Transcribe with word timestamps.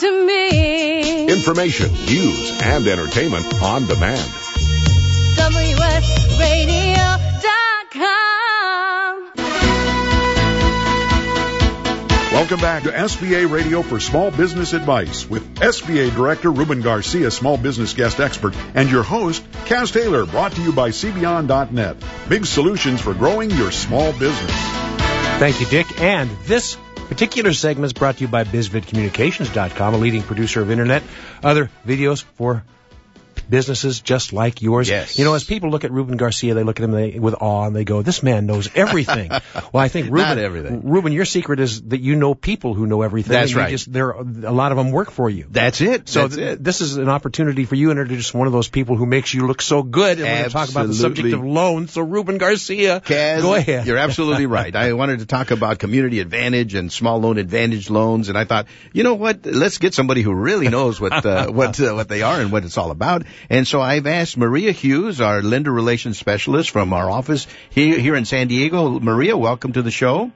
to 0.00 0.26
me. 0.26 1.28
Information, 1.28 1.92
news, 1.92 2.58
and 2.62 2.86
entertainment 2.86 3.44
on 3.62 3.86
demand. 3.86 4.30
WSRadio.com. 5.36 6.10
Welcome 12.32 12.60
back 12.60 12.84
to 12.84 12.90
SBA 12.90 13.50
Radio 13.50 13.82
for 13.82 14.00
Small 14.00 14.30
Business 14.30 14.72
Advice 14.72 15.28
with 15.28 15.56
SBA 15.56 16.14
Director 16.14 16.50
Ruben 16.50 16.80
Garcia, 16.80 17.30
Small 17.30 17.58
Business 17.58 17.92
Guest 17.92 18.20
Expert, 18.20 18.54
and 18.74 18.90
your 18.90 19.02
host, 19.02 19.44
Kaz 19.66 19.92
Taylor, 19.92 20.24
brought 20.24 20.52
to 20.52 20.62
you 20.62 20.72
by 20.72 20.88
CBeyond.net. 20.90 21.96
Big 22.30 22.46
solutions 22.46 23.02
for 23.02 23.12
growing 23.12 23.50
your 23.50 23.70
small 23.70 24.12
business. 24.12 24.50
Thank 25.38 25.60
you, 25.60 25.66
Dick. 25.66 26.00
And 26.00 26.30
this 26.44 26.78
particular 27.10 27.52
segment 27.52 27.86
is 27.86 27.92
brought 27.92 28.18
to 28.18 28.20
you 28.22 28.28
by 28.28 28.44
BizVidCommunications.com, 28.44 29.94
a 29.94 29.96
leading 29.96 30.22
producer 30.22 30.62
of 30.62 30.70
internet, 30.70 31.02
other 31.42 31.68
videos 31.84 32.22
for 32.22 32.62
businesses 33.50 34.00
just 34.00 34.32
like 34.32 34.62
yours. 34.62 34.88
Yes. 34.88 35.18
You 35.18 35.24
know, 35.24 35.34
as 35.34 35.44
people 35.44 35.70
look 35.70 35.84
at 35.84 35.90
Ruben 35.90 36.16
Garcia, 36.16 36.54
they 36.54 36.62
look 36.62 36.80
at 36.80 36.84
him 36.84 36.92
they, 36.92 37.18
with 37.18 37.34
awe 37.34 37.66
and 37.66 37.74
they 37.74 37.84
go, 37.84 38.02
"This 38.02 38.22
man 38.22 38.46
knows 38.46 38.68
everything." 38.74 39.30
well, 39.72 39.82
I 39.82 39.88
think 39.88 40.06
Ruben, 40.06 40.28
Not 40.28 40.38
everything. 40.38 40.88
Ruben, 40.88 41.12
your 41.12 41.24
secret 41.24 41.60
is 41.60 41.82
that 41.82 42.00
you 42.00 42.16
know 42.16 42.34
people 42.34 42.74
who 42.74 42.86
know 42.86 43.02
everything. 43.02 43.32
That's 43.32 43.54
right. 43.54 43.70
Just, 43.70 43.92
there, 43.92 44.14
are, 44.14 44.20
a 44.20 44.52
lot 44.52 44.72
of 44.72 44.78
them 44.78 44.92
work 44.92 45.10
for 45.10 45.28
you. 45.28 45.46
That's 45.50 45.80
it. 45.80 46.08
So 46.08 46.22
That's 46.22 46.36
th- 46.36 46.48
it. 46.52 46.64
this 46.64 46.80
is 46.80 46.96
an 46.96 47.08
opportunity 47.08 47.64
for 47.64 47.74
you 47.74 47.86
to 47.86 47.90
introduce 47.92 48.32
one 48.32 48.46
of 48.46 48.52
those 48.52 48.68
people 48.68 48.96
who 48.96 49.06
makes 49.06 49.34
you 49.34 49.46
look 49.46 49.62
so 49.62 49.82
good. 49.82 50.18
And 50.18 50.22
we're 50.22 50.34
going 50.34 50.44
to 50.44 50.50
talk 50.50 50.68
about 50.70 50.86
the 50.86 50.94
subject 50.94 51.32
of 51.34 51.44
loans. 51.44 51.92
So 51.92 52.02
Ruben 52.02 52.38
Garcia, 52.38 53.00
Kaz, 53.00 53.42
go 53.42 53.54
ahead. 53.54 53.86
You're 53.86 53.98
absolutely 53.98 54.46
right. 54.58 54.74
I 54.74 54.92
wanted 54.92 55.20
to 55.20 55.26
talk 55.26 55.50
about 55.50 55.78
community 55.78 56.20
advantage 56.20 56.74
and 56.74 56.92
small 56.92 57.18
loan 57.18 57.38
advantage 57.38 57.90
loans, 57.90 58.28
and 58.28 58.38
I 58.38 58.44
thought, 58.44 58.66
you 58.92 59.02
know 59.02 59.14
what? 59.14 59.44
Let's 59.46 59.78
get 59.78 59.94
somebody 59.94 60.22
who 60.22 60.34
really 60.34 60.68
knows 60.68 61.00
what 61.00 61.24
uh, 61.24 61.46
what 61.50 61.80
uh, 61.80 61.94
what 61.94 62.08
they 62.08 62.22
are 62.22 62.40
and 62.40 62.52
what 62.52 62.64
it's 62.64 62.78
all 62.78 62.90
about. 62.90 63.24
And 63.48 63.66
so 63.66 63.80
I've 63.80 64.06
asked 64.06 64.36
Maria 64.36 64.72
Hughes, 64.72 65.20
our 65.20 65.42
lender 65.42 65.72
relations 65.72 66.18
specialist 66.18 66.70
from 66.70 66.92
our 66.92 67.10
office 67.10 67.46
here 67.70 67.98
here 67.98 68.14
in 68.14 68.24
San 68.24 68.48
Diego. 68.48 69.00
Maria, 69.00 69.36
welcome 69.36 69.72
to 69.72 69.82
the 69.82 69.90
show. 69.90 70.30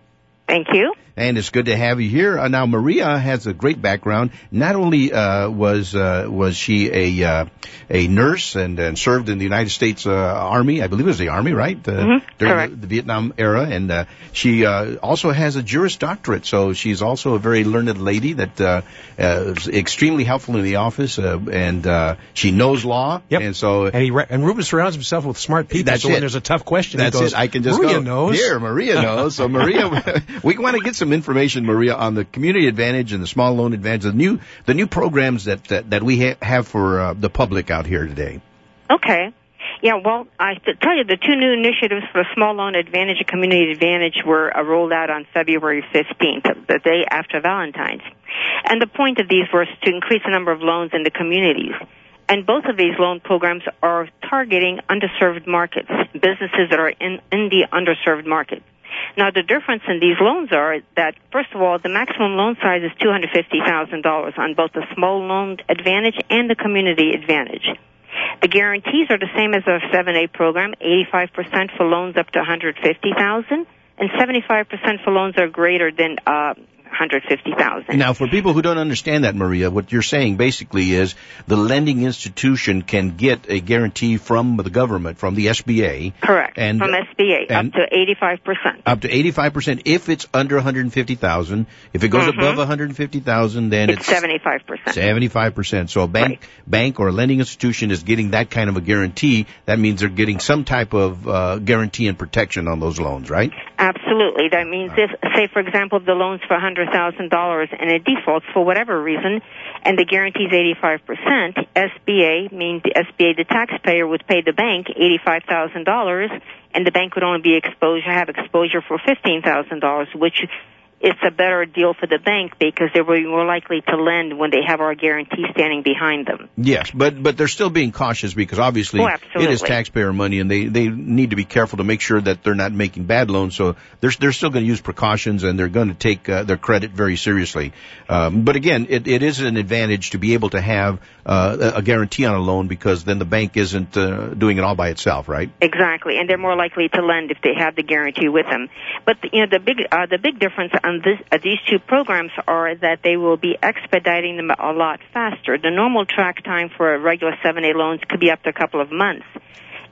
Thank 0.47 0.69
you. 0.73 0.93
and 1.17 1.39
it's 1.39 1.51
good 1.51 1.67
to 1.67 1.77
have 1.77 2.01
you 2.01 2.09
here. 2.11 2.39
Uh, 2.39 2.49
now, 2.49 2.67
Maria 2.67 3.17
has 3.17 3.47
a 3.47 3.53
great 3.55 3.81
background. 3.81 4.31
Not 4.51 4.75
only 4.77 5.13
uh, 5.13 5.49
was 5.49 5.95
uh, 5.95 6.27
was 6.29 6.57
she 6.57 6.91
a 6.93 7.25
uh, 7.25 7.45
a 7.89 8.09
nurse 8.09 8.57
and, 8.57 8.79
and 8.81 8.99
served 8.99 9.29
in 9.29 9.39
the 9.39 9.45
United 9.45 9.71
States 9.71 10.07
uh, 10.07 10.13
Army, 10.13 10.83
I 10.83 10.89
believe 10.89 11.07
it 11.07 11.09
was 11.09 11.19
the 11.19 11.29
Army, 11.29 11.53
right? 11.53 11.77
Uh, 11.89 11.93
Mhm, 11.93 12.23
during 12.39 12.53
correct. 12.55 12.71
The, 12.73 12.77
the 12.79 12.87
Vietnam 12.89 13.33
era, 13.39 13.63
and 13.65 13.91
uh, 13.91 14.05
she 14.33 14.67
uh, 14.67 14.97
also 14.97 15.31
has 15.31 15.55
a 15.57 15.63
Juris 15.63 15.97
Doctorate, 15.97 16.45
so 16.47 16.73
she's 16.73 17.01
also 17.01 17.35
a 17.35 17.39
very 17.39 17.63
learned 17.65 17.97
lady 18.03 18.33
that 18.35 18.61
uh, 18.61 18.83
uh, 19.19 19.55
is 19.57 19.69
extremely 19.69 20.25
helpful 20.25 20.57
in 20.57 20.65
the 20.65 20.77
office, 20.77 21.19
uh, 21.19 21.39
and 21.53 21.87
uh, 21.87 22.17
she 22.35 22.51
knows 22.51 22.85
law. 22.85 23.23
Yep. 23.31 23.41
And 23.41 23.57
so 23.57 23.87
And 23.87 24.03
he 24.03 24.11
re- 24.11 24.27
and 24.29 24.45
Ruben 24.45 24.65
surrounds 24.65 24.95
himself 24.97 25.25
with 25.25 25.39
smart 25.39 25.69
people. 25.69 25.91
That's 25.93 26.03
so 26.03 26.09
when 26.11 26.21
there's 26.21 26.35
a 26.35 26.41
tough 26.41 26.65
question, 26.65 26.99
That's 26.99 27.17
he 27.17 27.23
goes, 27.23 27.33
it. 27.33 27.39
I 27.39 27.47
can 27.47 27.63
just 27.63 27.79
Maria 27.81 27.95
go 27.95 28.01
knows. 28.03 28.37
here. 28.37 28.59
Maria 28.59 29.01
knows. 29.01 29.37
So 29.37 29.49
Maria, 29.59 29.89
we 30.43 30.59
want 30.59 30.77
to 30.77 30.83
get 30.83 30.97
some 30.97 31.13
information, 31.13 31.65
Maria, 31.65 31.95
on 31.95 32.15
the 32.15 32.25
community 32.25 32.67
advantage 32.67 33.13
and 33.13 33.23
the 33.23 33.27
small 33.27 33.55
loan 33.55 33.73
advantage, 33.73 34.03
the 34.03 34.13
new 34.13 34.41
the 34.67 34.75
new 34.75 34.87
programs 34.87 35.45
that 35.45 35.65
that, 35.65 35.91
that 35.91 36.03
we 36.03 36.21
ha- 36.21 36.37
have 36.43 36.67
for 36.67 37.01
uh, 37.01 37.15
the 37.15 37.31
public 37.31 37.71
out 37.71 37.87
here 37.87 38.07
today. 38.07 38.41
Okay. 38.91 39.33
Yeah, 39.83 40.01
well, 40.03 40.27
I 40.39 40.55
tell 40.55 40.97
you, 40.97 41.05
the 41.05 41.17
two 41.17 41.37
new 41.37 41.53
initiatives 41.53 42.07
for 42.13 42.25
Small 42.35 42.55
Loan 42.55 42.75
Advantage 42.75 43.19
and 43.19 43.27
Community 43.27 43.73
Advantage 43.73 44.23
were 44.25 44.55
uh, 44.55 44.63
rolled 44.63 44.93
out 44.93 45.11
on 45.11 45.27
February 45.35 45.85
15th, 45.93 46.67
the 46.67 46.79
day 46.83 47.05
after 47.11 47.41
Valentine's. 47.41 48.03
And 48.65 48.81
the 48.81 48.87
point 48.87 49.19
of 49.21 49.29
these 49.29 49.45
was 49.53 49.67
to 49.83 49.91
increase 49.91 50.23
the 50.25 50.31
number 50.31 50.53
of 50.53 50.61
loans 50.61 50.93
in 50.95 51.03
the 51.03 51.11
communities. 51.11 51.75
And 52.29 52.47
both 52.47 52.65
of 52.65 52.77
these 52.77 52.95
loan 52.99 53.21
programs 53.21 53.63
are 53.83 54.09
targeting 54.29 54.81
underserved 54.89 55.47
markets, 55.47 55.91
businesses 56.13 56.71
that 56.71 56.79
are 56.79 56.89
in, 56.89 57.21
in 57.31 57.51
the 57.51 57.67
underserved 57.73 58.27
market. 58.27 58.63
Now, 59.17 59.31
the 59.31 59.43
difference 59.43 59.83
in 59.89 60.01
these 60.01 60.17
loans 60.21 60.51
are 60.53 60.79
that, 60.97 61.15
first 61.31 61.51
of 61.55 61.63
all, 61.63 61.79
the 61.79 61.89
maximum 61.89 62.37
loan 62.37 62.57
size 62.61 62.83
is 62.83 62.93
$250,000 63.01 64.39
on 64.39 64.55
both 64.55 64.73
the 64.73 64.85
Small 64.95 65.21
Loan 65.27 65.59
Advantage 65.69 66.19
and 66.31 66.51
the 66.51 66.57
Community 66.57 67.13
Advantage. 67.13 67.67
The 68.43 68.49
guarantees 68.49 69.11
are 69.11 69.19
the 69.19 69.31
same 69.37 69.55
as 69.55 69.63
our 69.67 69.81
7A 69.93 70.33
program, 70.33 70.75
85% 70.81 71.77
for 71.77 71.85
loans 71.87 72.17
up 72.17 72.31
to 72.31 72.39
150,000 72.39 73.67
and 73.97 74.11
75% 74.11 75.05
for 75.05 75.11
loans 75.13 75.37
are 75.39 75.49
greater 75.49 75.91
than 75.91 76.17
uh 76.27 76.55
150,000. 76.99 77.99
Now, 77.99 78.13
for 78.13 78.29
people 78.29 78.53
who 78.53 78.63
don't 78.63 78.79
understand 78.79 79.25
that, 79.25 79.35
Maria, 79.35 79.71
what 79.71 79.93
you're 79.93 80.03
saying 80.03 80.37
basically 80.37 80.93
is 80.93 81.15
the 81.47 81.57
lending 81.57 82.03
institution 82.05 82.83
can 82.83 83.17
get 83.17 83.51
a 83.51 83.61
guarantee 83.61 84.17
from 84.17 84.57
the 84.57 84.71
government, 84.71 85.19
from 85.19 85.35
the 85.35 85.47
SBA, 85.49 86.13
Correct. 86.21 86.57
and- 86.59 86.79
From 86.79 86.95
SBA 86.95 87.47
and- 87.51 87.69
up 87.69 87.75
to 87.75 87.87
85%. 87.93 88.83
up 88.87 89.01
to 89.01 89.09
85% 89.09 89.83
if 89.87 90.09
it's 90.09 90.27
under 90.33 90.57
150,000. 90.57 91.67
If 91.93 92.05
it 92.05 92.09
goes 92.09 92.27
Mhm. 92.27 92.39
above 92.39 92.59
150,000, 92.59 93.71
then 93.71 93.91
It's 93.91 94.01
it's 94.01 94.09
75%. 94.09 94.95
75%. 94.95 95.91
So 95.91 96.03
a 96.03 96.09
bank, 96.09 96.41
bank 96.67 97.01
or 97.01 97.09
a 97.09 97.13
lending 97.13 97.41
institution 97.41 97.91
is 97.91 98.03
getting 98.03 98.31
that 98.31 98.51
kind 98.51 98.69
of 98.71 98.77
a 98.77 98.81
guarantee. 98.81 99.47
That 99.67 99.79
means 99.79 100.01
they're 100.01 100.09
getting 100.09 100.39
some 100.39 100.65
type 100.65 100.95
of 100.95 101.29
uh, 101.29 101.59
guarantee 101.59 102.07
and 102.09 102.19
protection 102.19 102.69
on 102.69 102.81
those 102.81 103.01
loans, 103.01 103.31
right? 103.31 103.51
Absolutely. 103.79 104.04
That 104.15 104.67
means 104.69 104.93
if, 104.97 105.11
say, 105.35 105.49
for 105.53 105.61
example, 105.61 106.01
the 106.01 106.13
loan's 106.13 106.43
for 106.47 106.57
$100,000 106.57 107.77
and 107.79 107.91
it 107.91 108.05
defaults 108.05 108.47
for 108.53 108.65
whatever 108.65 109.03
reason, 109.03 109.41
and 109.83 109.99
the 109.99 110.05
guarantee 110.05 110.45
is 110.45 110.53
85%, 110.83 111.67
SBA, 111.75 112.53
means 112.53 112.83
the 112.83 112.93
SBA, 112.95 113.37
the 113.37 113.45
taxpayer 113.45 114.07
would 114.07 114.27
pay 114.27 114.43
the 114.43 114.53
bank 114.53 114.87
$85,000, 114.89 116.41
and 116.75 116.87
the 116.87 116.91
bank 116.91 117.15
would 117.15 117.25
only 117.25 117.43
be 117.43 117.57
exposure, 117.57 118.11
have 118.11 118.29
exposure 118.29 118.83
for 118.87 118.99
$15,000, 118.99 120.15
which 120.15 120.41
it's 121.05 121.21
a 121.23 121.31
better 121.31 121.67
deal 121.67 121.93
for 121.93 122.07
the 122.07 122.19
bank 122.19 122.59
because 122.59 122.89
they 122.95 123.03
were 123.03 123.21
more 123.21 123.45
likely 123.45 123.83
to 123.83 123.97
lend 123.97 124.39
when 124.39 124.51
they 124.51 124.63
have 124.67 124.81
our 124.81 124.95
guarantee 124.95 125.45
standing 125.53 125.83
behind 125.83 126.27
them. 126.27 126.49
Yes, 126.57 126.91
but 126.91 127.23
but 127.23 127.37
they're 127.37 127.47
still 127.47 127.69
being 127.69 127.93
cautious 127.93 128.33
because 128.33 128.59
obviously 128.59 129.01
Oh, 129.01 129.09
it 129.35 129.51
is 129.51 129.61
taxpayer 129.61 130.15
money, 130.15 130.41
and 130.41 130.51
they 130.51 130.65
they 130.65 130.89
need 130.89 131.31
to 131.31 131.37
be 131.37 131.45
careful 131.45 131.77
to 131.77 131.85
make 131.85 132.01
sure 132.01 132.21
that 132.21 132.43
they're 132.43 132.55
not 132.55 132.73
making 132.73 133.05
bad 133.05 133.31
loans. 133.31 133.55
So 133.55 133.77
they're 134.01 134.13
they're 134.19 134.33
still 134.33 134.49
going 134.49 134.65
to 134.65 134.69
use 134.69 134.81
precautions, 134.81 135.45
and 135.45 135.59
they're 135.59 135.69
going 135.69 135.89
to 135.89 135.95
take 135.95 136.27
uh, 136.29 136.45
their 136.45 136.57
credit 136.57 136.93
very 136.93 137.17
seriously. 137.17 137.75
Um, 138.09 138.45
but 138.45 138.57
again, 138.57 138.87
it, 138.89 139.07
it 139.07 139.23
is 139.23 139.41
an 139.41 139.59
advantage 139.59 140.11
to 140.11 140.19
be 140.19 140.33
able 140.33 140.51
to 140.51 140.61
have 140.61 141.01
uh, 141.27 141.73
a 141.75 141.79
a 141.79 141.83
guarantee 141.83 142.25
on 142.25 142.35
a 142.35 142.41
loan 142.41 142.69
because 142.69 143.05
then 143.05 143.19
the 143.19 143.25
bank 143.27 143.59
isn't 143.59 143.97
uh, 143.97 144.29
doing 144.29 144.57
it 144.57 144.65
all 144.65 144.75
by 144.75 144.89
itself, 144.89 145.29
right? 145.29 145.51
Exactly, 145.61 146.17
and 146.19 146.31
they're 146.31 146.39
more 146.39 146.57
likely 146.57 146.89
to 146.89 147.05
lend 147.05 147.31
if 147.31 147.39
they 147.43 147.55
have 147.59 147.77
the 147.77 147.83
guarantee 147.83 148.29
with 148.29 148.47
them. 148.47 148.71
But 149.05 149.19
you 149.33 149.41
know 149.41 149.49
the 149.51 149.59
big 149.59 149.79
uh, 149.93 150.07
the 150.07 150.19
big 150.19 150.39
difference 150.39 150.73
on 150.83 150.94
this 151.03 151.19
uh, 151.33 151.39
these 151.43 151.59
two 151.69 151.79
programs 151.79 152.33
are 152.47 152.75
that 152.75 153.01
they 153.03 153.17
will 153.17 153.37
be 153.37 153.57
expediting 153.63 154.37
them 154.37 154.51
a 154.51 154.73
lot 154.73 155.01
faster. 155.13 155.59
The 155.59 155.71
normal 155.71 156.05
track 156.05 156.45
time 156.45 156.71
for 156.77 156.95
a 156.95 156.99
regular 156.99 157.35
7A 157.45 157.75
loans 157.75 158.01
could 158.09 158.21
be 158.21 158.31
up 158.31 158.43
to 158.43 158.51
a 158.51 158.53
couple 158.53 158.81
of 158.81 158.91
months. 158.91 159.27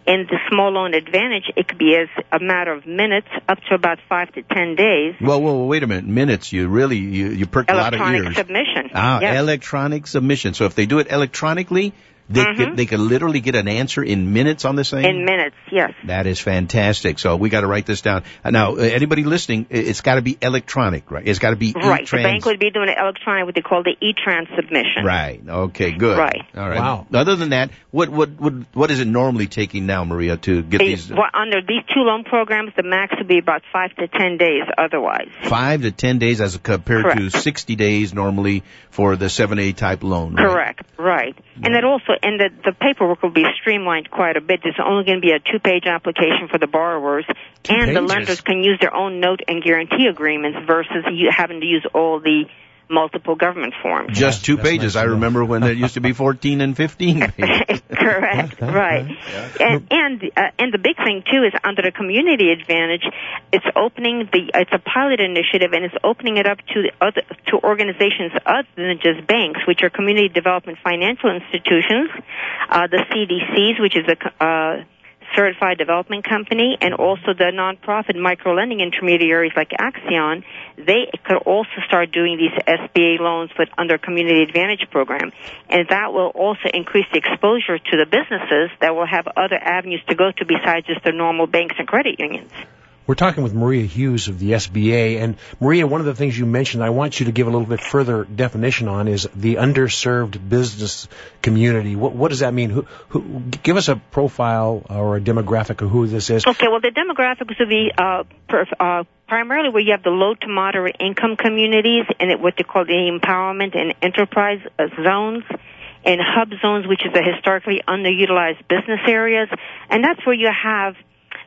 In 0.05 0.27
the 0.29 0.37
small 0.51 0.71
loan 0.73 0.95
advantage, 0.95 1.45
it 1.57 1.69
could 1.69 1.79
be 1.79 1.97
as 1.97 2.09
a 2.33 2.43
matter 2.43 2.73
of 2.73 2.87
minutes, 2.87 3.29
up 3.49 3.59
to 3.69 3.75
about 3.77 3.99
five 4.09 4.33
to 4.33 4.43
ten 4.43 4.75
days. 4.75 5.15
Well, 5.21 5.41
well, 5.41 5.65
wait 5.65 5.85
a 5.85 5.87
minute, 5.87 6.07
minutes. 6.07 6.53
You 6.53 6.69
really 6.69 6.99
you 6.99 7.29
you 7.29 7.47
perked 7.47 7.71
a 7.71 7.75
lot 7.75 7.95
of 7.95 8.01
Electronic 8.01 8.37
submission. 8.37 8.91
Ah, 8.95 9.21
yes. 9.21 9.39
electronic 9.39 10.09
submission. 10.09 10.55
So 10.55 10.65
if 10.65 10.75
they 10.75 10.87
do 10.87 10.99
it 10.99 11.07
electronically, 11.09 11.95
they 12.35 12.45
Mhm. 12.45 12.57
could 12.57 12.77
they 12.77 12.87
could 12.87 13.01
literally 13.01 13.41
get 13.41 13.55
an 13.55 13.69
answer 13.69 14.03
in 14.03 14.33
minutes 14.33 14.65
on 14.65 14.77
this 14.77 14.91
thing. 14.91 15.05
in 15.05 15.25
minutes, 15.25 15.57
yes. 15.71 15.93
That 16.05 16.27
is 16.27 16.41
fantastic. 16.41 17.19
So 17.19 17.37
we 17.37 17.49
got 17.49 17.63
to 17.63 17.67
write 17.67 17.87
this 17.87 18.01
down. 18.01 18.23
Uh, 18.45 18.51
Now, 18.51 18.73
uh, 18.73 18.81
anybody 18.81 19.25
listening, 19.25 19.67
it's 19.71 20.01
got 20.01 20.17
to 20.17 20.23
be 20.23 20.37
electronic, 20.41 21.11
right? 21.11 21.27
It's 21.27 21.39
got 21.39 21.51
to 21.51 21.57
be 21.57 21.73
Right. 21.75 21.99
The 21.99 22.03
e-trans- 22.03 22.25
bank 22.25 22.45
would 22.47 22.59
be 22.59 22.71
doing 22.71 22.89
it 22.89 22.97
electronic, 23.01 23.47
what 23.47 23.55
they 23.55 23.61
call 23.63 23.83
the 23.83 23.97
e-trans 24.01 24.49
submission. 24.57 25.05
Right. 25.05 25.41
Okay. 25.49 25.93
Good. 25.93 26.19
Right. 26.19 26.43
All 26.57 26.69
right. 26.69 26.79
Wow. 26.79 27.07
Other 27.13 27.37
than 27.37 27.51
that, 27.51 27.71
what 27.91 28.09
what 28.09 28.31
what 28.39 28.53
what 28.75 28.91
is 28.91 29.01
it 29.01 29.07
normally 29.07 29.47
taking 29.47 29.87
now, 29.87 30.05
Maria, 30.05 30.37
to 30.39 30.63
get 30.63 30.79
They- 30.79 30.89
these 30.89 31.11
well, 31.11 31.29
under 31.35 31.61
these 31.61 31.83
two 31.95 32.01
loan 32.01 32.25
programs, 32.25 32.73
the 32.77 32.83
max 32.83 33.15
would 33.19 33.29
be 33.29 33.39
about 33.39 33.63
five 33.73 33.95
to 33.97 34.09
ten 34.09 34.37
days 34.37 34.65
otherwise. 34.79 35.29
five 35.45 35.83
to 35.83 35.91
ten 35.91 36.19
days 36.19 36.41
as 36.41 36.57
compared 36.57 37.17
to 37.17 37.31
sixty 37.31 37.77
days 37.77 38.15
normally 38.15 38.63
for 38.91 39.17
the 39.17 39.29
seven 39.29 39.59
A 39.59 39.73
type 39.73 40.03
loan? 40.03 40.35
right? 40.35 40.47
Correct, 40.47 40.82
right. 41.03 41.37
And 41.63 41.75
that 41.75 41.85
also, 41.85 42.13
and 42.23 42.41
the, 42.41 42.51
the 42.65 42.73
paperwork 42.73 43.23
will 43.23 43.31
be 43.31 43.45
streamlined 43.61 44.11
quite 44.11 44.37
a 44.37 44.41
bit. 44.41 44.61
There's 44.63 44.81
only 44.83 45.05
going 45.05 45.21
to 45.21 45.27
be 45.27 45.33
a 45.33 45.41
two-page 45.41 45.85
application 45.87 46.49
for 46.51 46.59
the 46.59 46.67
borrowers, 46.67 47.27
Two 47.63 47.75
and 47.75 47.95
the 47.95 48.01
lenders 48.01 48.41
can 48.41 48.63
use 48.63 48.79
their 48.81 48.95
own 48.95 49.21
note 49.21 49.41
and 49.47 49.63
guarantee 49.63 50.07
agreements 50.09 50.59
versus 50.67 51.05
you 51.13 51.31
having 51.31 51.61
to 51.61 51.67
use 51.67 51.87
all 51.95 52.21
the 52.21 52.45
multiple 52.91 53.37
government 53.37 53.75
forms. 53.83 54.19
Just 54.19 54.45
two 54.45 54.57
that's 54.57 54.69
pages. 54.69 54.95
nice 54.95 55.03
I 55.03 55.07
remember 55.07 55.45
when 55.45 55.63
there 55.63 55.73
used 55.73 55.95
to 55.95 56.01
be 56.01 56.13
14 56.13 56.61
and 56.61 56.77
15 56.77 57.21
pages. 57.37 57.83
Correct, 57.91 58.61
right. 58.61 59.17
And 59.61 59.87
and 59.91 60.23
uh, 60.37 60.51
and 60.59 60.73
the 60.73 60.79
big 60.79 60.97
thing 60.97 61.23
too 61.31 61.45
is 61.45 61.53
under 61.65 61.83
the 61.83 61.93
community 61.93 62.51
advantage, 62.51 63.05
it's 63.53 63.67
opening 63.77 64.29
the 64.33 64.51
it's 64.55 64.73
a 64.73 64.79
pilot 64.79 65.21
initiative 65.21 65.73
and 65.73 65.85
it's 65.85 65.97
opening 66.05 66.37
it 66.37 66.47
up 66.47 66.59
to 66.59 66.83
the 66.83 66.93
other 67.01 67.23
to 67.49 67.59
organizations 67.63 68.33
other 68.47 68.69
than 68.77 68.99
just 69.03 69.27
banks, 69.27 69.61
which 69.67 69.83
are 69.83 69.91
community 69.91 70.29
development 70.29 70.79
financial 70.83 71.31
institutions, 71.31 72.11
uh, 72.69 72.87
the 72.87 73.05
CDCs, 73.11 73.81
which 73.81 73.97
is 73.97 74.07
a 74.09 74.45
uh, 74.45 74.85
certified 75.37 75.79
development 75.79 76.29
company, 76.29 76.77
and 76.81 76.95
also 76.95 77.35
the 77.37 77.51
nonprofit 77.53 78.17
micro 78.21 78.55
lending 78.55 78.81
intermediaries 78.81 79.53
like 79.57 79.71
Accion. 79.71 80.45
They 80.77 81.11
could 81.25 81.39
also 81.47 81.81
start 81.87 82.13
doing 82.13 82.39
these 82.39 82.53
SBA 82.67 83.21
loans 83.21 83.51
but 83.57 83.69
under 83.79 83.99
community 83.99 84.43
advantage 84.43 84.89
program, 84.91 85.33
and 85.69 85.89
that 85.89 86.13
will 86.13 86.33
also 86.35 86.69
increase 86.73 87.07
the 87.13 87.19
exposure 87.19 87.79
to 87.79 87.97
the 87.97 88.07
businesses 88.07 88.71
that 88.81 88.95
will 88.95 89.07
have 89.07 89.27
other 89.37 89.57
avenues 89.57 90.03
to 90.09 90.15
go 90.15 90.31
to 90.31 90.45
besides 90.45 90.87
just 90.87 91.05
the 91.05 91.13
normal 91.13 91.47
banks 91.47 91.77
and 91.79 91.89
credit 91.89 92.19
unions. 92.19 92.51
We're 93.05 93.17
talking 93.17 93.43
with 93.43 93.53
Maria 93.53 93.85
Hughes 93.85 94.29
of 94.29 94.39
the 94.39 94.53
SBA. 94.53 95.21
And 95.21 95.37
Maria, 95.61 95.87
one 95.87 96.01
of 96.01 96.07
the 96.07 96.15
things 96.15 96.39
you 96.39 96.47
mentioned 96.47 96.85
I 96.85 96.91
want 96.91 97.19
you 97.19 97.27
to 97.27 97.33
give 97.33 97.49
a 97.49 97.51
little 97.51 97.67
bit 97.67 97.81
further 97.81 98.25
definition 98.25 98.87
on 98.87 99.09
is 99.09 99.29
the 99.35 99.57
underserved 99.57 100.49
business 100.49 101.09
community. 101.43 101.97
What, 101.97 102.13
what 102.13 102.29
does 102.29 102.41
that 102.41 102.55
mean? 102.55 102.71
Who, 102.71 102.83
who, 103.09 103.41
give 103.63 103.77
us 103.77 103.89
a 103.89 103.97
profile 103.97 104.87
or 104.89 105.17
a 105.17 105.21
demographic 105.21 105.83
of 105.83 105.91
who 105.91 106.07
this 106.07 106.31
is. 106.31 106.47
Okay, 106.47 106.69
well, 106.69 106.81
the 106.81 106.91
demographics 106.91 107.59
will 107.59 107.67
be 107.67 107.91
uh, 107.99 108.23
uh, 108.79 109.05
primarily 109.27 109.71
where 109.71 109.83
you 109.83 109.93
have 109.93 110.05
the 110.05 110.11
low 110.11 110.35
to 110.35 110.49
moderate 110.49 110.97
income 111.01 111.37
communities 111.37 112.05
and 112.21 112.41
what 112.41 112.55
they 112.57 112.63
call 112.63 112.85
the 112.85 112.93
empowerment 112.93 113.77
and 113.77 113.95
enterprise 114.01 114.61
uh, 114.79 114.87
zones 115.03 115.43
and 116.05 116.21
hub 116.21 116.51
zones, 116.61 116.87
which 116.87 117.05
is 117.05 117.13
the 117.13 117.23
historically 117.23 117.83
underutilized 117.87 118.67
business 118.69 119.01
areas. 119.07 119.49
And 119.91 120.05
that's 120.05 120.25
where 120.25 120.35
you 120.35 120.51
have 120.51 120.95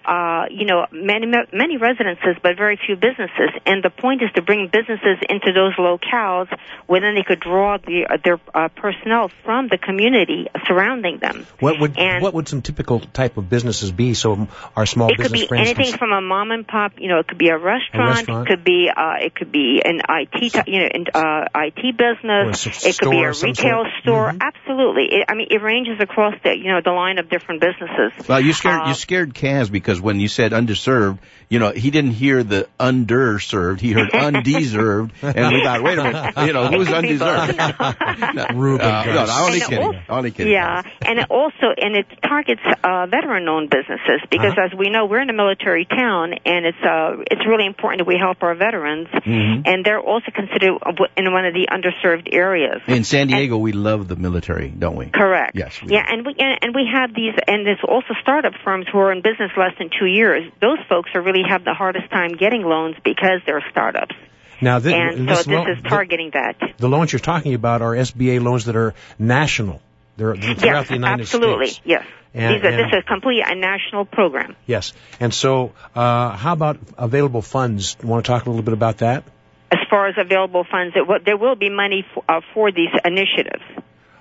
uh, 0.05 0.45
you 0.51 0.65
know, 0.65 0.85
many 0.91 1.25
many 1.51 1.77
residences, 1.77 2.35
but 2.41 2.57
very 2.57 2.77
few 2.85 2.95
businesses. 2.95 3.49
And 3.65 3.83
the 3.83 3.89
point 3.89 4.21
is 4.21 4.29
to 4.35 4.41
bring 4.41 4.67
businesses 4.71 5.17
into 5.29 5.51
those 5.53 5.73
locales, 5.75 6.47
where 6.87 7.01
then 7.01 7.15
they 7.15 7.23
could 7.23 7.39
draw 7.39 7.77
the, 7.77 8.05
uh, 8.09 8.17
their 8.23 8.39
uh, 8.53 8.69
personnel 8.69 9.29
from 9.43 9.67
the 9.67 9.77
community 9.77 10.47
surrounding 10.67 11.17
them. 11.19 11.45
What 11.59 11.79
would 11.79 11.97
And- 11.97 12.21
what 12.23 12.33
would 12.33 12.47
some 12.47 12.61
typical 12.61 12.99
type 12.99 13.37
of 13.37 13.49
businesses 13.49 13.91
be? 13.91 14.13
So 14.13 14.47
our 14.75 14.85
small 14.85 15.09
It 15.09 15.15
could 15.17 15.23
business 15.23 15.41
be 15.41 15.47
friends 15.47 15.69
anything 15.69 15.91
can- 15.91 15.97
from 15.99 16.11
a 16.11 16.21
mom 16.21 16.51
and 16.51 16.67
pop. 16.67 16.93
You 16.99 17.09
know, 17.09 17.19
it 17.19 17.27
could 17.27 17.37
be 17.37 17.49
a 17.49 17.57
restaurant. 17.57 18.17
restaurant. 18.17 18.47
It 18.47 18.51
could 18.51 18.63
be 18.63 18.89
uh, 18.95 19.15
it 19.21 19.35
could 19.35 19.51
be 19.51 19.81
an 19.83 20.01
IT 20.07 20.49
t- 20.51 20.71
you 20.71 20.79
know 20.81 20.89
an 20.93 21.05
uh, 21.13 21.45
IT 21.55 21.79
Or 21.83 21.89
a 21.89 21.93
business. 21.93 22.67
s- 22.67 22.85
It 22.85 22.97
could 22.99 23.11
be 23.11 23.23
a 23.23 23.31
retail 23.31 23.53
sort. 23.55 23.87
store. 24.01 24.31
Mhm. 24.33 24.41
Absolutely. 24.41 25.05
It, 25.15 25.25
I 25.29 25.35
mean, 25.35 25.47
it 25.51 25.61
ranges 25.61 25.99
across 25.99 26.35
the 26.43 26.57
you 26.57 26.71
know 26.71 26.81
the 26.83 26.91
line 26.91 27.17
of 27.19 27.29
different 27.29 27.61
businesses. 27.61 28.27
Well, 28.27 28.39
you 28.39 28.53
scared 28.53 28.81
Uh, 28.81 28.87
you 28.89 28.93
scared 28.93 29.33
Kaz 29.33 29.71
because 29.71 29.94
when 30.01 30.19
you 30.19 30.27
said 30.27 30.51
underserved, 30.51 31.19
you 31.49 31.59
know, 31.59 31.71
he 31.71 31.91
didn't 31.91 32.11
hear 32.11 32.43
the 32.43 32.67
underserved. 32.79 33.79
He 33.79 33.91
heard 33.91 34.09
undeserved, 34.13 35.11
and 35.21 35.53
we 35.53 35.63
thought, 35.63 35.83
wait 35.83 35.97
a 35.99 36.03
minute, 36.03 36.33
you 36.47 36.53
know, 36.53 36.67
who's 36.67 36.87
It 36.87 36.91
could 36.93 37.01
be 37.03 37.17
both, 37.17 37.59
undeserved? 37.59 38.35
you. 38.35 38.45
Ruben 38.55 38.85
Uh, 38.85 39.03
no, 39.05 39.11
no, 39.13 39.25
Garcia. 39.25 39.45
only 39.45 39.59
kidding. 39.59 39.79
also- 39.85 39.99
only 40.09 40.31
kidding. 40.31 40.53
Yeah, 40.53 40.81
and 41.01 41.19
it 41.19 41.27
also 41.29 41.67
and 41.77 41.95
it 41.95 42.07
targets 42.23 42.61
uh, 42.83 43.05
veteran-owned 43.07 43.69
businesses 43.69 44.21
because, 44.31 44.53
Uh-huh. 44.53 44.69
as 44.71 44.73
we 44.77 44.89
know, 44.89 45.05
we're 45.05 45.21
in 45.21 45.29
a 45.29 45.33
military 45.33 45.85
town, 45.85 46.33
and 46.45 46.65
it's 46.65 46.81
uh, 46.83 47.17
it's 47.31 47.45
really 47.47 47.65
important 47.65 47.99
that 47.99 48.07
we 48.07 48.17
help 48.17 48.41
our 48.43 48.55
veterans, 48.55 49.07
Mhm. 49.09 49.63
and 49.67 49.85
they're 49.85 49.99
also 49.99 50.31
considered 50.31 50.73
in 51.17 51.31
one 51.31 51.45
of 51.45 51.53
the 51.53 51.67
underserved 51.71 52.29
areas. 52.33 52.81
In 52.87 53.03
San 53.03 53.27
Diego, 53.27 53.57
we 53.57 53.71
love 53.71 54.07
the 54.07 54.15
military, 54.15 54.69
don't 54.69 54.95
we? 54.95 55.05
Correct. 55.07 55.55
Yes, 55.55 55.81
we 55.81 55.93
Yeah, 55.93 56.05
do. 56.07 56.13
and 56.13 56.25
we 56.25 56.35
and, 56.39 56.57
and 56.63 56.75
we 56.75 56.85
have 56.91 57.13
these, 57.13 57.33
and 57.47 57.65
there's 57.65 57.83
also 57.87 58.13
startup 58.21 58.53
firms 58.63 58.85
who 58.91 58.97
are 58.99 59.11
in 59.11 59.21
business 59.21 59.51
less 59.57 59.73
than 59.77 59.84
two 59.97 60.05
years. 60.05 60.51
Those 60.61 60.79
folks 60.89 61.09
are 61.15 61.21
really 61.21 61.43
have 61.47 61.63
the 61.63 61.73
hardest 61.73 62.09
time 62.09 62.33
getting 62.33 62.63
loans 62.63 62.95
because 63.03 63.41
they're 63.45 63.63
startups, 63.71 64.15
Now, 64.61 64.79
thi- 64.79 64.93
and 64.93 65.27
this 65.27 65.43
so 65.43 65.49
this 65.49 65.57
lo- 65.59 65.67
is 65.71 65.81
targeting 65.83 66.31
that. 66.33 66.57
the, 66.59 66.67
the 66.77 66.89
loans 66.89 67.11
you're 67.13 67.19
talking 67.19 67.53
about 67.53 67.81
are 67.81 67.93
SBA 67.93 68.41
loans 68.41 68.65
that 68.65 68.75
are 68.75 68.93
national. 69.19 69.81
They're, 70.17 70.35
they're 70.35 70.55
throughout 70.55 70.81
yes, 70.81 70.87
the 70.87 70.93
United 70.95 71.21
absolutely. 71.23 71.67
States. 71.67 71.81
Yes. 71.85 72.05
And- 72.33 72.55
These 72.55 72.63
are, 72.63 72.67
and- 72.73 72.79
this 72.91 72.97
is 72.99 73.03
completely 73.07 73.43
a 73.45 73.55
national 73.55 74.05
program. 74.05 74.55
Yes. 74.65 74.93
And 75.19 75.33
so, 75.33 75.73
uh, 75.95 76.35
how 76.35 76.53
about 76.53 76.77
available 76.97 77.41
funds? 77.41 77.95
You 78.01 78.07
want 78.09 78.25
to 78.25 78.31
talk 78.31 78.45
a 78.45 78.49
little 78.49 78.63
bit 78.63 78.73
about 78.73 78.97
that? 78.99 79.23
As 79.71 79.79
far 79.89 80.07
as 80.07 80.15
available 80.17 80.63
funds, 80.69 80.95
it 80.95 81.07
will, 81.07 81.19
there 81.25 81.37
will 81.37 81.55
be 81.55 81.69
money 81.69 82.05
for, 82.13 82.23
uh, 82.29 82.41
for 82.53 82.71
these 82.71 82.89
initiatives. 83.03 83.63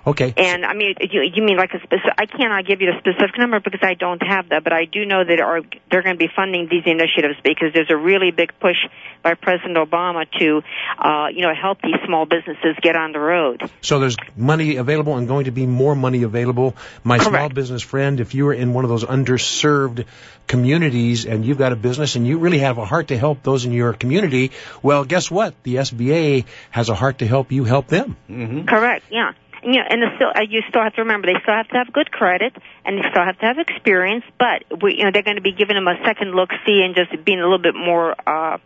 Okay. 0.07 0.33
And 0.37 0.65
I 0.65 0.73
mean, 0.73 0.95
you, 1.01 1.21
you 1.21 1.41
mean 1.41 1.57
like 1.57 1.73
a 1.73 1.79
specific? 1.79 2.13
I 2.17 2.25
cannot 2.27 2.65
give 2.65 2.81
you 2.81 2.91
a 2.91 2.99
specific 2.99 3.37
number 3.39 3.59
because 3.59 3.79
I 3.81 3.95
don't 3.95 4.21
have 4.21 4.49
that, 4.49 4.63
but 4.63 4.71
I 4.71 4.85
do 4.85 5.05
know 5.05 5.23
that 5.23 5.39
are 5.39 5.61
they're 5.89 6.03
going 6.03 6.15
to 6.15 6.19
be 6.19 6.29
funding 6.33 6.67
these 6.69 6.83
initiatives 6.85 7.39
because 7.43 7.73
there's 7.73 7.89
a 7.89 7.97
really 7.97 8.31
big 8.31 8.53
push 8.59 8.77
by 9.23 9.33
President 9.33 9.77
Obama 9.77 10.25
to, 10.39 10.61
uh, 10.99 11.27
you 11.33 11.41
know, 11.41 11.53
help 11.59 11.81
these 11.81 11.95
small 12.05 12.25
businesses 12.25 12.75
get 12.81 12.95
on 12.95 13.11
the 13.13 13.19
road. 13.19 13.69
So 13.81 13.99
there's 13.99 14.15
money 14.35 14.75
available 14.75 15.17
and 15.17 15.27
going 15.27 15.45
to 15.45 15.51
be 15.51 15.65
more 15.65 15.95
money 15.95 16.21
available. 16.21 16.75
My 17.03 17.17
small 17.17 17.49
business 17.49 17.81
friend, 17.81 18.19
if 18.19 18.35
you 18.35 18.47
are 18.49 18.53
in 18.53 18.73
one 18.73 18.85
of 18.85 18.89
those 18.89 19.03
underserved 19.03 20.05
communities 20.47 21.25
and 21.25 21.43
you've 21.43 21.57
got 21.57 21.71
a 21.71 21.75
business 21.75 22.15
and 22.15 22.27
you 22.27 22.37
really 22.37 22.59
have 22.59 22.77
a 22.77 22.85
heart 22.85 23.07
to 23.07 23.17
help 23.17 23.41
those 23.41 23.65
in 23.65 23.71
your 23.71 23.93
community, 23.93 24.51
well, 24.83 25.03
guess 25.03 25.31
what? 25.31 25.55
The 25.63 25.75
SBA 25.75 26.45
has 26.69 26.89
a 26.89 26.95
heart 26.95 27.19
to 27.19 27.27
help 27.27 27.51
you 27.51 27.63
help 27.63 27.87
them. 27.87 28.15
Correct. 28.67 29.05
Yeah. 29.09 29.31
You 29.65 29.77
know, 29.77 29.83
and 29.89 30.01
the 30.01 30.07
still, 30.15 30.29
uh, 30.29 30.41
you 30.47 30.61
still 30.69 30.83
have 30.83 30.93
to 30.93 31.01
remember 31.01 31.25
they 31.25 31.39
still 31.41 31.55
have 31.55 31.67
to 31.69 31.77
have 31.77 31.91
good 31.91 32.11
credit 32.11 32.53
and 32.85 32.97
they 32.97 33.09
still 33.09 33.25
have 33.25 33.39
to 33.39 33.45
have 33.45 33.57
experience, 33.57 34.23
but 34.37 34.81
we, 34.83 34.97
you 34.97 35.03
know, 35.05 35.11
they're 35.11 35.23
going 35.23 35.37
to 35.37 35.41
be 35.41 35.53
giving 35.53 35.75
them 35.75 35.87
a 35.87 35.97
second 36.05 36.35
look, 36.35 36.51
see, 36.65 36.83
and 36.83 36.93
just 36.95 37.25
being 37.25 37.39
a 37.39 37.43
little 37.43 37.57
bit 37.57 37.73
more 37.75 38.15
uh, 38.27 38.59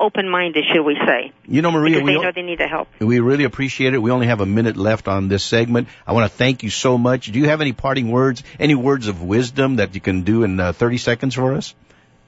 open-minded, 0.00 0.64
should 0.72 0.82
we 0.84 0.96
say? 1.06 1.32
You 1.46 1.60
know, 1.60 1.70
Maria, 1.70 1.96
Because 1.96 2.04
we 2.06 2.14
they 2.14 2.20
know 2.22 2.32
they 2.34 2.42
need 2.42 2.58
the 2.60 2.66
help. 2.68 2.88
we 2.98 3.20
really 3.20 3.44
appreciate 3.44 3.94
it. 3.94 3.98
We 3.98 4.10
only 4.10 4.26
have 4.28 4.40
a 4.40 4.46
minute 4.46 4.76
left 4.76 5.06
on 5.08 5.28
this 5.28 5.44
segment. 5.44 5.88
I 6.06 6.12
want 6.12 6.30
to 6.30 6.36
thank 6.36 6.62
you 6.62 6.70
so 6.70 6.96
much. 6.96 7.30
Do 7.30 7.38
you 7.38 7.46
have 7.48 7.60
any 7.60 7.72
parting 7.72 8.10
words, 8.10 8.42
any 8.58 8.74
words 8.74 9.08
of 9.08 9.22
wisdom 9.22 9.76
that 9.76 9.94
you 9.94 10.00
can 10.00 10.22
do 10.22 10.44
in 10.44 10.58
uh, 10.60 10.72
30 10.72 10.98
seconds 10.98 11.34
for 11.34 11.54
us? 11.54 11.74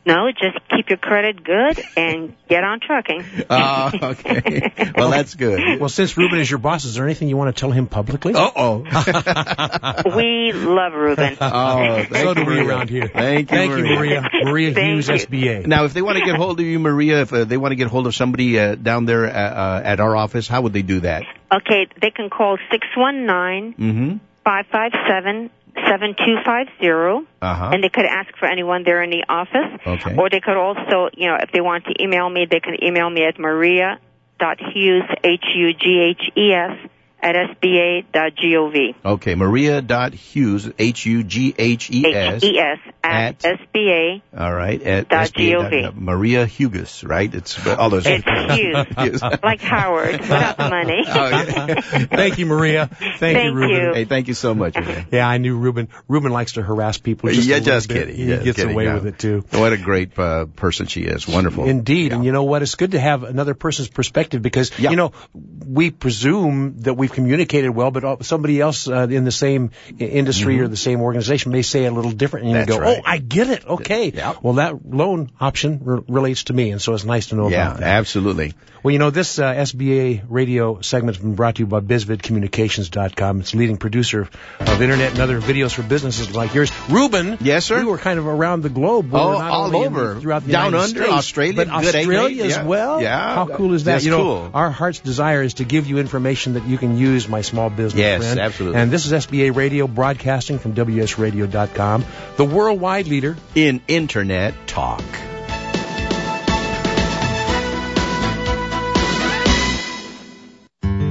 No, 0.06 0.30
just 0.32 0.58
keep 0.70 0.88
your 0.88 0.96
credit 0.96 1.44
good 1.44 1.78
and 1.96 2.34
get 2.48 2.64
on 2.64 2.80
trucking. 2.80 3.22
Ah, 3.50 3.90
okay. 4.12 4.72
Well, 4.96 5.10
that's 5.10 5.34
good. 5.34 5.78
Well, 5.80 5.88
since 5.88 6.16
Ruben 6.16 6.38
is 6.38 6.48
your 6.50 6.58
boss, 6.58 6.84
is 6.84 6.94
there 6.94 7.04
anything 7.04 7.28
you 7.28 7.36
want 7.36 7.54
to 7.54 7.60
tell 7.60 7.70
him 7.70 7.86
publicly? 7.86 8.32
Uh-oh. 8.34 8.78
we 10.16 10.52
love 10.52 10.92
Ruben. 10.94 11.36
Oh, 11.40 12.04
thank 12.04 12.14
so 12.14 12.34
do 12.34 12.44
we 12.44 12.60
around 12.60 12.88
here. 12.90 13.08
Thank 13.08 13.50
you, 13.50 13.56
Thank 13.56 13.72
you, 13.72 13.84
Maria. 13.84 14.22
Maria. 14.22 14.44
Maria 14.44 14.74
Thank 14.74 14.94
Hughes, 15.04 15.08
you. 15.08 15.14
SBA. 15.14 15.66
Now, 15.66 15.84
if 15.84 15.92
they 15.94 16.02
want 16.02 16.18
to 16.18 16.24
get 16.24 16.36
hold 16.36 16.58
of 16.60 16.66
you, 16.66 16.78
Maria, 16.78 17.22
if 17.22 17.32
uh, 17.32 17.44
they 17.44 17.56
want 17.56 17.72
to 17.72 17.76
get 17.76 17.88
hold 17.88 18.06
of 18.06 18.14
somebody 18.14 18.58
uh, 18.58 18.74
down 18.76 19.04
there 19.04 19.26
uh, 19.26 19.30
uh, 19.30 19.82
at 19.84 20.00
our 20.00 20.16
office, 20.16 20.48
how 20.48 20.62
would 20.62 20.72
they 20.72 20.82
do 20.82 21.00
that? 21.00 21.24
Okay, 21.52 21.88
they 22.00 22.10
can 22.10 22.30
call 22.30 22.56
six 22.70 22.86
one 22.96 23.26
nine 23.26 23.74
Mm-hmm. 23.78 24.16
five 24.44 24.66
five 24.70 24.92
seven 25.08 25.50
seven 25.88 26.14
two 26.14 26.36
five 26.44 26.66
zero, 26.80 27.24
Uh-huh. 27.42 27.70
and 27.72 27.82
they 27.82 27.88
could 27.88 28.04
ask 28.06 28.36
for 28.38 28.46
anyone 28.46 28.82
there 28.84 29.02
in 29.02 29.10
the 29.10 29.24
office. 29.28 29.70
Okay. 29.86 30.16
Or 30.16 30.28
they 30.30 30.40
could 30.40 30.56
also, 30.56 31.10
you 31.16 31.26
know, 31.28 31.36
if 31.40 31.50
they 31.52 31.60
want 31.60 31.84
to 31.86 32.02
email 32.02 32.28
me, 32.28 32.46
they 32.50 32.60
can 32.60 32.82
email 32.82 33.08
me 33.10 33.24
at 33.24 33.38
maria 33.38 33.98
dot 34.38 34.58
hughes 34.60 35.04
h 35.22 35.44
u 35.54 35.72
g 35.74 35.84
h 36.16 36.30
e 36.36 36.52
s 36.52 36.76
at 37.22 37.34
sba 37.36 38.04
dot 38.12 38.32
gov. 38.36 38.94
Okay, 39.04 39.34
Maria 39.34 39.82
dot 39.82 40.12
Hughes 40.14 40.70
H 40.78 41.06
U 41.06 41.22
G 41.24 41.54
H 41.58 41.90
E 41.90 42.06
S. 42.14 42.42
H 42.42 42.50
E 42.50 42.58
S 42.58 42.78
At- 43.04 43.44
at 43.44 43.58
sba. 43.74 44.22
All 44.36 44.52
right, 44.54 44.80
at 44.82 45.08
Dot 45.08 45.28
SBA. 45.28 45.70
gov. 45.70 45.94
Maria 45.96 46.46
Hughes, 46.46 47.02
right? 47.04 47.32
It's 47.34 47.66
all 47.66 47.90
those. 47.90 48.06
It's 48.06 48.24
Hughes, 48.24 48.86
Hughes. 48.98 49.22
like 49.42 49.60
Howard, 49.60 50.20
without 50.20 50.56
the 50.56 50.68
money. 50.70 51.04
Oh, 51.10 51.28
yeah. 51.28 51.80
Thank 52.06 52.38
you, 52.38 52.46
Maria. 52.46 52.86
Thank, 52.86 53.02
you, 53.12 53.18
Thank 53.18 53.54
Ruben. 53.54 53.70
you. 53.70 53.92
Hey, 53.94 54.04
thank 54.04 54.28
you 54.28 54.34
so 54.34 54.54
much. 54.54 54.74
Maria. 54.76 55.06
Yeah, 55.10 55.28
I 55.28 55.38
knew 55.38 55.56
Ruben. 55.56 55.88
Ruben 56.08 56.30
likes 56.32 56.52
to 56.52 56.62
harass 56.62 56.98
people. 56.98 57.30
Just 57.30 57.48
yeah, 57.48 57.56
little 57.56 57.74
just 57.74 57.88
bit. 57.88 57.94
kidding. 58.08 58.16
He 58.16 58.26
Just 58.26 58.44
gets 58.44 58.56
kidding, 58.56 58.72
away 58.74 58.84
yeah. 58.84 58.94
with 58.94 59.06
it 59.06 59.18
too. 59.18 59.44
What 59.50 59.72
a 59.72 59.76
great 59.76 60.18
uh, 60.18 60.46
person 60.46 60.86
she 60.86 61.02
is. 61.02 61.26
Wonderful. 61.26 61.64
Indeed, 61.66 62.12
and 62.12 62.24
you 62.24 62.32
know 62.32 62.44
what? 62.44 62.62
It's 62.62 62.74
good 62.76 62.92
to 62.92 63.00
have 63.00 63.22
another 63.24 63.54
person's 63.54 63.88
perspective 63.88 64.40
because 64.42 64.78
Yeah. 64.78 64.90
you 64.90 64.96
know 64.96 65.12
we 65.34 65.90
presume 65.90 66.80
that 66.82 66.94
we've 67.10 67.14
communicated 67.16 67.70
well, 67.70 67.90
but 67.90 68.04
uh, 68.04 68.16
somebody 68.22 68.60
else 68.60 68.88
uh, 68.88 69.08
in 69.10 69.24
the 69.24 69.32
same 69.32 69.70
industry 69.98 70.60
or 70.60 70.68
the 70.68 70.76
same 70.76 71.00
organization 71.00 71.52
may 71.52 71.62
say 71.62 71.84
a 71.86 71.90
little 71.90 72.10
different, 72.12 72.46
and 72.46 72.50
Mm-hmm. 72.54 72.66
That's 72.66 72.70
you 72.76 72.80
go, 72.80 72.84
right. 72.84 72.96
right. 72.98 73.02
I 73.06 73.18
get 73.18 73.48
it. 73.48 73.66
Okay. 73.66 74.10
Yeah. 74.10 74.34
Well, 74.42 74.54
that 74.54 74.84
loan 74.84 75.30
option 75.40 75.80
re- 75.84 76.02
relates 76.08 76.44
to 76.44 76.52
me, 76.52 76.70
and 76.70 76.80
so 76.82 76.94
it's 76.94 77.04
nice 77.04 77.28
to 77.28 77.36
know 77.36 77.48
Yeah, 77.48 77.68
about 77.68 77.80
that. 77.80 77.88
absolutely. 77.88 78.54
Well, 78.82 78.92
you 78.92 78.98
know, 78.98 79.10
this 79.10 79.38
uh, 79.38 79.52
SBA 79.54 80.22
radio 80.28 80.80
segment 80.80 81.16
has 81.16 81.22
been 81.22 81.34
brought 81.34 81.56
to 81.56 81.60
you 81.60 81.66
by 81.66 81.80
BizVidCommunications.com. 81.80 83.40
It's 83.40 83.54
leading 83.54 83.76
producer 83.76 84.28
of 84.60 84.82
internet 84.82 85.12
and 85.12 85.20
other 85.20 85.40
videos 85.40 85.72
for 85.74 85.82
businesses 85.82 86.34
like 86.34 86.54
yours. 86.54 86.72
Ruben. 86.88 87.38
Yes, 87.40 87.66
sir. 87.66 87.78
We 87.80 87.84
were 87.84 87.98
kind 87.98 88.18
of 88.18 88.26
around 88.26 88.62
the 88.62 88.68
globe. 88.70 89.12
We 89.12 89.18
Oh, 89.20 89.32
not 89.38 89.50
all 89.50 89.76
over. 89.76 90.14
the- 90.14 90.20
throughout 90.20 90.44
the 90.46 90.52
Down 90.52 90.72
United 90.72 90.84
under, 90.84 91.00
States, 91.02 91.12
Australia, 91.12 91.54
but 91.56 91.68
Australia 91.68 92.44
as 92.44 92.56
yeah. 92.56 92.64
well. 92.64 93.02
Yeah. 93.02 93.34
How 93.34 93.46
cool 93.46 93.74
is 93.74 93.84
that? 93.84 93.92
That's 93.92 94.04
you 94.04 94.10
know, 94.12 94.22
cool. 94.22 94.50
our 94.54 94.70
heart's 94.70 95.00
desire 95.00 95.42
is 95.42 95.54
to 95.54 95.64
give 95.64 95.86
you 95.86 95.98
information 95.98 96.54
that 96.54 96.66
you 96.66 96.78
can 96.78 96.96
use, 97.00 97.28
my 97.28 97.40
small 97.40 97.70
business 97.70 97.94
Yes, 98.00 98.22
friend. 98.22 98.40
absolutely. 98.40 98.80
And 98.80 98.90
this 98.90 99.06
is 99.06 99.12
SBA 99.12 99.54
Radio 99.54 99.86
broadcasting 99.86 100.58
from 100.58 100.74
WSRadio.com, 100.74 102.04
the 102.36 102.44
worldwide 102.44 103.08
leader 103.08 103.36
In 103.54 103.80
internet 103.88 104.54
talk. 104.66 105.02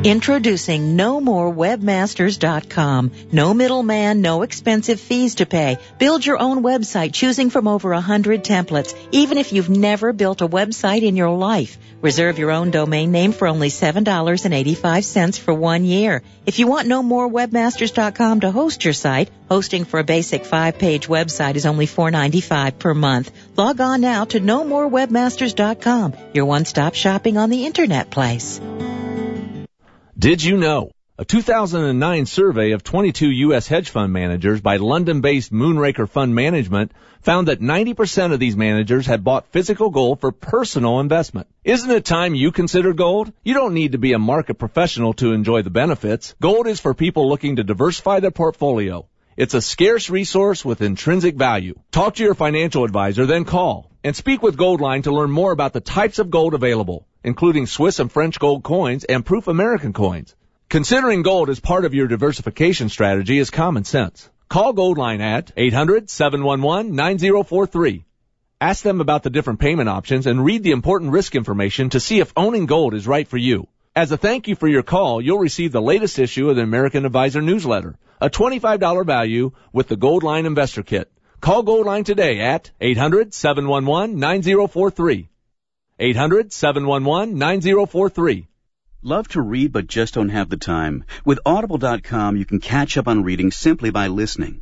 Introducing 0.02 0.96
NoMoreWebmasters.com. 0.96 3.12
No 3.34 3.54
middleman, 3.54 4.22
no 4.22 4.44
expensive 4.44 4.98
fees 4.98 5.36
to 5.36 5.46
pay. 5.46 5.78
Build 5.98 6.26
your 6.26 6.42
own 6.42 6.64
website 6.64 7.12
choosing 7.12 7.50
from 7.50 7.68
over 7.68 7.92
a 7.92 8.00
hundred 8.00 8.46
templates, 8.46 8.96
even 9.12 9.38
if 9.38 9.52
you've 9.52 9.70
never 9.70 10.14
built 10.14 10.40
a 10.40 10.48
website 10.48 11.02
in 11.02 11.18
your 11.18 11.32
life. 11.32 11.78
Reserve 12.02 12.40
your 12.40 12.52
own 12.52 12.72
domain 12.72 13.12
name 13.12 13.34
for 13.34 13.46
only 13.46 13.68
$7.85 13.68 15.38
for 15.38 15.54
one 15.54 15.84
year. 15.84 16.24
If 16.46 16.60
you 16.60 16.68
want 16.68 16.88
NoMoreWebmasters.com 16.88 18.40
to 18.40 18.52
host 18.52 18.86
your 18.86 18.94
site, 18.94 19.30
hosting 19.50 19.84
for 19.84 20.00
a 20.00 20.06
basic 20.06 20.46
five-page 20.46 21.10
website 21.10 21.56
is 21.56 21.66
only 21.66 21.88
$4.95 21.88 22.80
per 22.80 22.94
month. 22.94 23.34
Log 23.58 23.82
on 23.82 24.00
now 24.00 24.24
to 24.24 24.40
NoMoreWebmasters.com, 24.40 26.14
your 26.34 26.46
one-stop 26.46 26.96
shopping 26.96 27.38
on 27.38 27.50
the 27.50 27.66
internet 27.66 28.10
place. 28.10 28.62
Did 30.20 30.44
you 30.44 30.58
know? 30.58 30.92
A 31.18 31.24
2009 31.24 32.26
survey 32.26 32.72
of 32.72 32.84
22 32.84 33.32
U.S. 33.48 33.70
hedge 33.70 33.90
fund 33.90 34.12
managers 34.12 34.60
by 34.60 34.76
London-based 34.76 35.54
Moonraker 35.54 36.10
Fund 36.10 36.36
Management 36.36 36.92
found 37.22 37.48
that 37.48 37.62
90% 37.62 38.34
of 38.34 38.40
these 38.40 38.58
managers 38.58 39.06
had 39.06 39.24
bought 39.24 39.54
physical 39.54 39.90
gold 39.90 40.20
for 40.20 40.34
personal 40.34 41.00
investment. 41.00 41.48
Isn't 41.64 41.90
it 41.90 42.04
time 42.04 42.36
you 42.36 42.52
consider 42.52 42.92
gold? 42.92 43.32
You 43.46 43.54
don't 43.54 43.74
need 43.74 43.94
to 43.94 43.98
be 43.98 44.12
a 44.12 44.20
market 44.20 44.56
professional 44.56 45.14
to 45.14 45.32
enjoy 45.32 45.62
the 45.62 45.70
benefits. 45.70 46.36
Gold 46.42 46.68
is 46.68 46.82
for 46.82 46.94
people 46.94 47.30
looking 47.30 47.56
to 47.56 47.64
diversify 47.64 48.20
their 48.20 48.30
portfolio. 48.30 49.08
It's 49.38 49.54
a 49.54 49.62
scarce 49.62 50.10
resource 50.10 50.66
with 50.66 50.82
intrinsic 50.82 51.36
value. 51.36 51.80
Talk 51.92 52.16
to 52.16 52.24
your 52.26 52.36
financial 52.36 52.84
advisor, 52.84 53.26
then 53.26 53.46
call 53.46 53.90
and 54.04 54.16
speak 54.16 54.42
with 54.42 54.58
Goldline 54.58 55.04
to 55.04 55.12
learn 55.12 55.32
more 55.32 55.52
about 55.52 55.74
the 55.74 55.82
types 55.82 56.20
of 56.20 56.30
gold 56.30 56.54
available, 56.54 57.06
including 57.30 57.66
Swiss 57.68 58.00
and 58.00 58.12
French 58.12 58.40
gold 58.40 58.64
coins 58.64 59.04
and 59.04 59.24
proof 59.24 59.48
American 59.48 59.94
coins. 59.94 60.34
Considering 60.68 61.22
gold 61.22 61.52
as 61.52 61.60
part 61.60 61.86
of 61.86 61.94
your 61.94 62.08
diversification 62.08 62.90
strategy 62.90 63.38
is 63.38 63.52
common 63.52 63.84
sense. 63.84 64.28
Call 64.50 64.74
Goldline 64.74 65.22
at 65.22 65.56
800-711-9043. 65.56 68.04
Ask 68.60 68.84
them 68.84 69.00
about 69.00 69.22
the 69.22 69.30
different 69.30 69.60
payment 69.60 69.90
options 69.90 70.26
and 70.26 70.44
read 70.44 70.64
the 70.64 70.72
important 70.72 71.12
risk 71.12 71.36
information 71.36 71.92
to 71.92 72.00
see 72.00 72.20
if 72.20 72.34
owning 72.36 72.66
gold 72.66 72.96
is 72.96 73.08
right 73.08 73.28
for 73.28 73.38
you. 73.38 73.68
As 73.96 74.12
a 74.12 74.18
thank 74.18 74.48
you 74.48 74.56
for 74.56 74.68
your 74.68 74.82
call, 74.82 75.22
you'll 75.22 75.38
receive 75.38 75.72
the 75.72 75.82
latest 75.82 76.18
issue 76.18 76.50
of 76.50 76.56
the 76.56 76.64
American 76.64 77.06
Advisor 77.06 77.44
newsletter, 77.44 77.96
a 78.20 78.32
$25 78.32 79.06
value 79.06 79.52
with 79.72 79.88
the 79.88 79.98
Goldline 79.98 80.46
Investor 80.46 80.82
Kit. 80.82 81.12
Call 81.42 81.64
Goldline 81.64 82.06
today 82.06 82.40
at 82.40 82.72
800-711-9043. 82.82 85.29
800-711-9043. 86.00 88.48
Love 89.02 89.28
to 89.30 89.42
read 89.42 89.72
but 89.72 89.88
just 89.88 90.14
don't 90.14 90.30
have 90.30 90.50
the 90.50 90.58
time? 90.58 91.06
With 91.26 91.40
Audible.com, 91.46 92.38
you 92.38 92.46
can 92.46 92.60
catch 92.60 92.98
up 92.98 93.08
on 93.08 93.24
reading 93.24 93.52
simply 93.52 93.92
by 93.92 94.08
listening. 94.08 94.62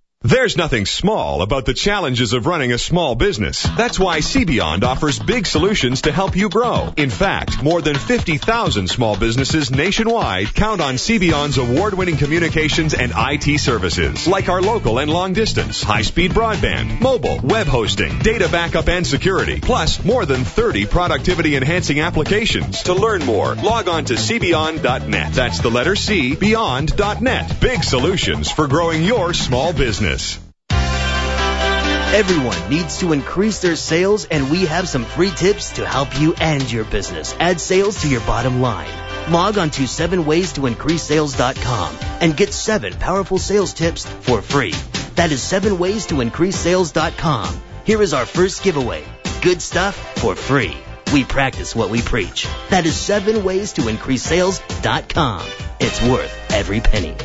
There's 0.23 0.55
nothing 0.55 0.85
small 0.85 1.41
about 1.41 1.65
the 1.65 1.73
challenges 1.73 2.33
of 2.33 2.45
running 2.45 2.71
a 2.71 2.77
small 2.77 3.15
business. 3.15 3.63
That's 3.75 3.99
why 3.99 4.19
CBeyond 4.19 4.83
offers 4.83 5.17
big 5.17 5.47
solutions 5.47 6.03
to 6.03 6.11
help 6.11 6.35
you 6.35 6.47
grow. 6.47 6.93
In 6.95 7.09
fact, 7.09 7.63
more 7.63 7.81
than 7.81 7.97
50,000 7.97 8.87
small 8.87 9.17
businesses 9.17 9.71
nationwide 9.71 10.53
count 10.53 10.79
on 10.79 10.97
CBeyond's 10.97 11.57
award-winning 11.57 12.17
communications 12.17 12.93
and 12.93 13.11
IT 13.15 13.59
services, 13.59 14.27
like 14.27 14.47
our 14.47 14.61
local 14.61 14.99
and 14.99 15.11
long 15.11 15.33
distance, 15.33 15.81
high-speed 15.81 16.33
broadband, 16.33 17.01
mobile, 17.01 17.39
web 17.43 17.65
hosting, 17.65 18.19
data 18.19 18.47
backup 18.47 18.89
and 18.89 19.07
security, 19.07 19.59
plus 19.59 20.05
more 20.05 20.27
than 20.27 20.45
30 20.45 20.85
productivity 20.85 21.55
enhancing 21.55 21.99
applications. 21.99 22.83
To 22.83 22.93
learn 22.93 23.25
more, 23.25 23.55
log 23.55 23.89
on 23.89 24.05
to 24.05 24.13
cbeyond.net. 24.13 25.33
That's 25.33 25.61
the 25.61 25.71
letter 25.71 25.95
C, 25.95 26.35
beyond.net. 26.35 27.59
Big 27.59 27.83
solutions 27.83 28.51
for 28.51 28.67
growing 28.67 29.03
your 29.03 29.33
small 29.33 29.73
business. 29.73 30.10
Everyone 32.13 32.69
needs 32.69 32.99
to 32.99 33.13
increase 33.13 33.59
their 33.59 33.77
sales, 33.77 34.25
and 34.25 34.51
we 34.51 34.65
have 34.65 34.89
some 34.89 35.05
free 35.05 35.31
tips 35.31 35.71
to 35.73 35.87
help 35.87 36.19
you 36.19 36.33
and 36.41 36.69
your 36.69 36.83
business 36.83 37.33
add 37.39 37.61
sales 37.61 38.01
to 38.01 38.09
your 38.09 38.19
bottom 38.21 38.61
line. 38.61 38.91
Log 39.31 39.57
on 39.57 39.69
to 39.71 39.83
7waystoincreasesales.com 39.83 41.95
and 42.19 42.35
get 42.35 42.53
7 42.53 42.93
powerful 42.95 43.37
sales 43.37 43.71
tips 43.73 44.05
for 44.05 44.41
free. 44.41 44.73
That 45.15 45.31
is 45.31 45.39
7waystoincreasesales.com. 45.41 47.61
Here 47.85 48.01
is 48.01 48.13
our 48.13 48.25
first 48.25 48.63
giveaway. 48.63 49.05
Good 49.41 49.61
stuff 49.61 49.95
for 50.19 50.35
free. 50.35 50.75
We 51.13 51.23
practice 51.23 51.73
what 51.75 51.89
we 51.89 52.01
preach. 52.01 52.47
That 52.69 52.85
is 52.85 52.95
7waystoincreasesales.com. 52.95 55.47
It's 55.79 56.01
worth 56.01 56.51
every 56.51 56.81
penny. 56.81 57.15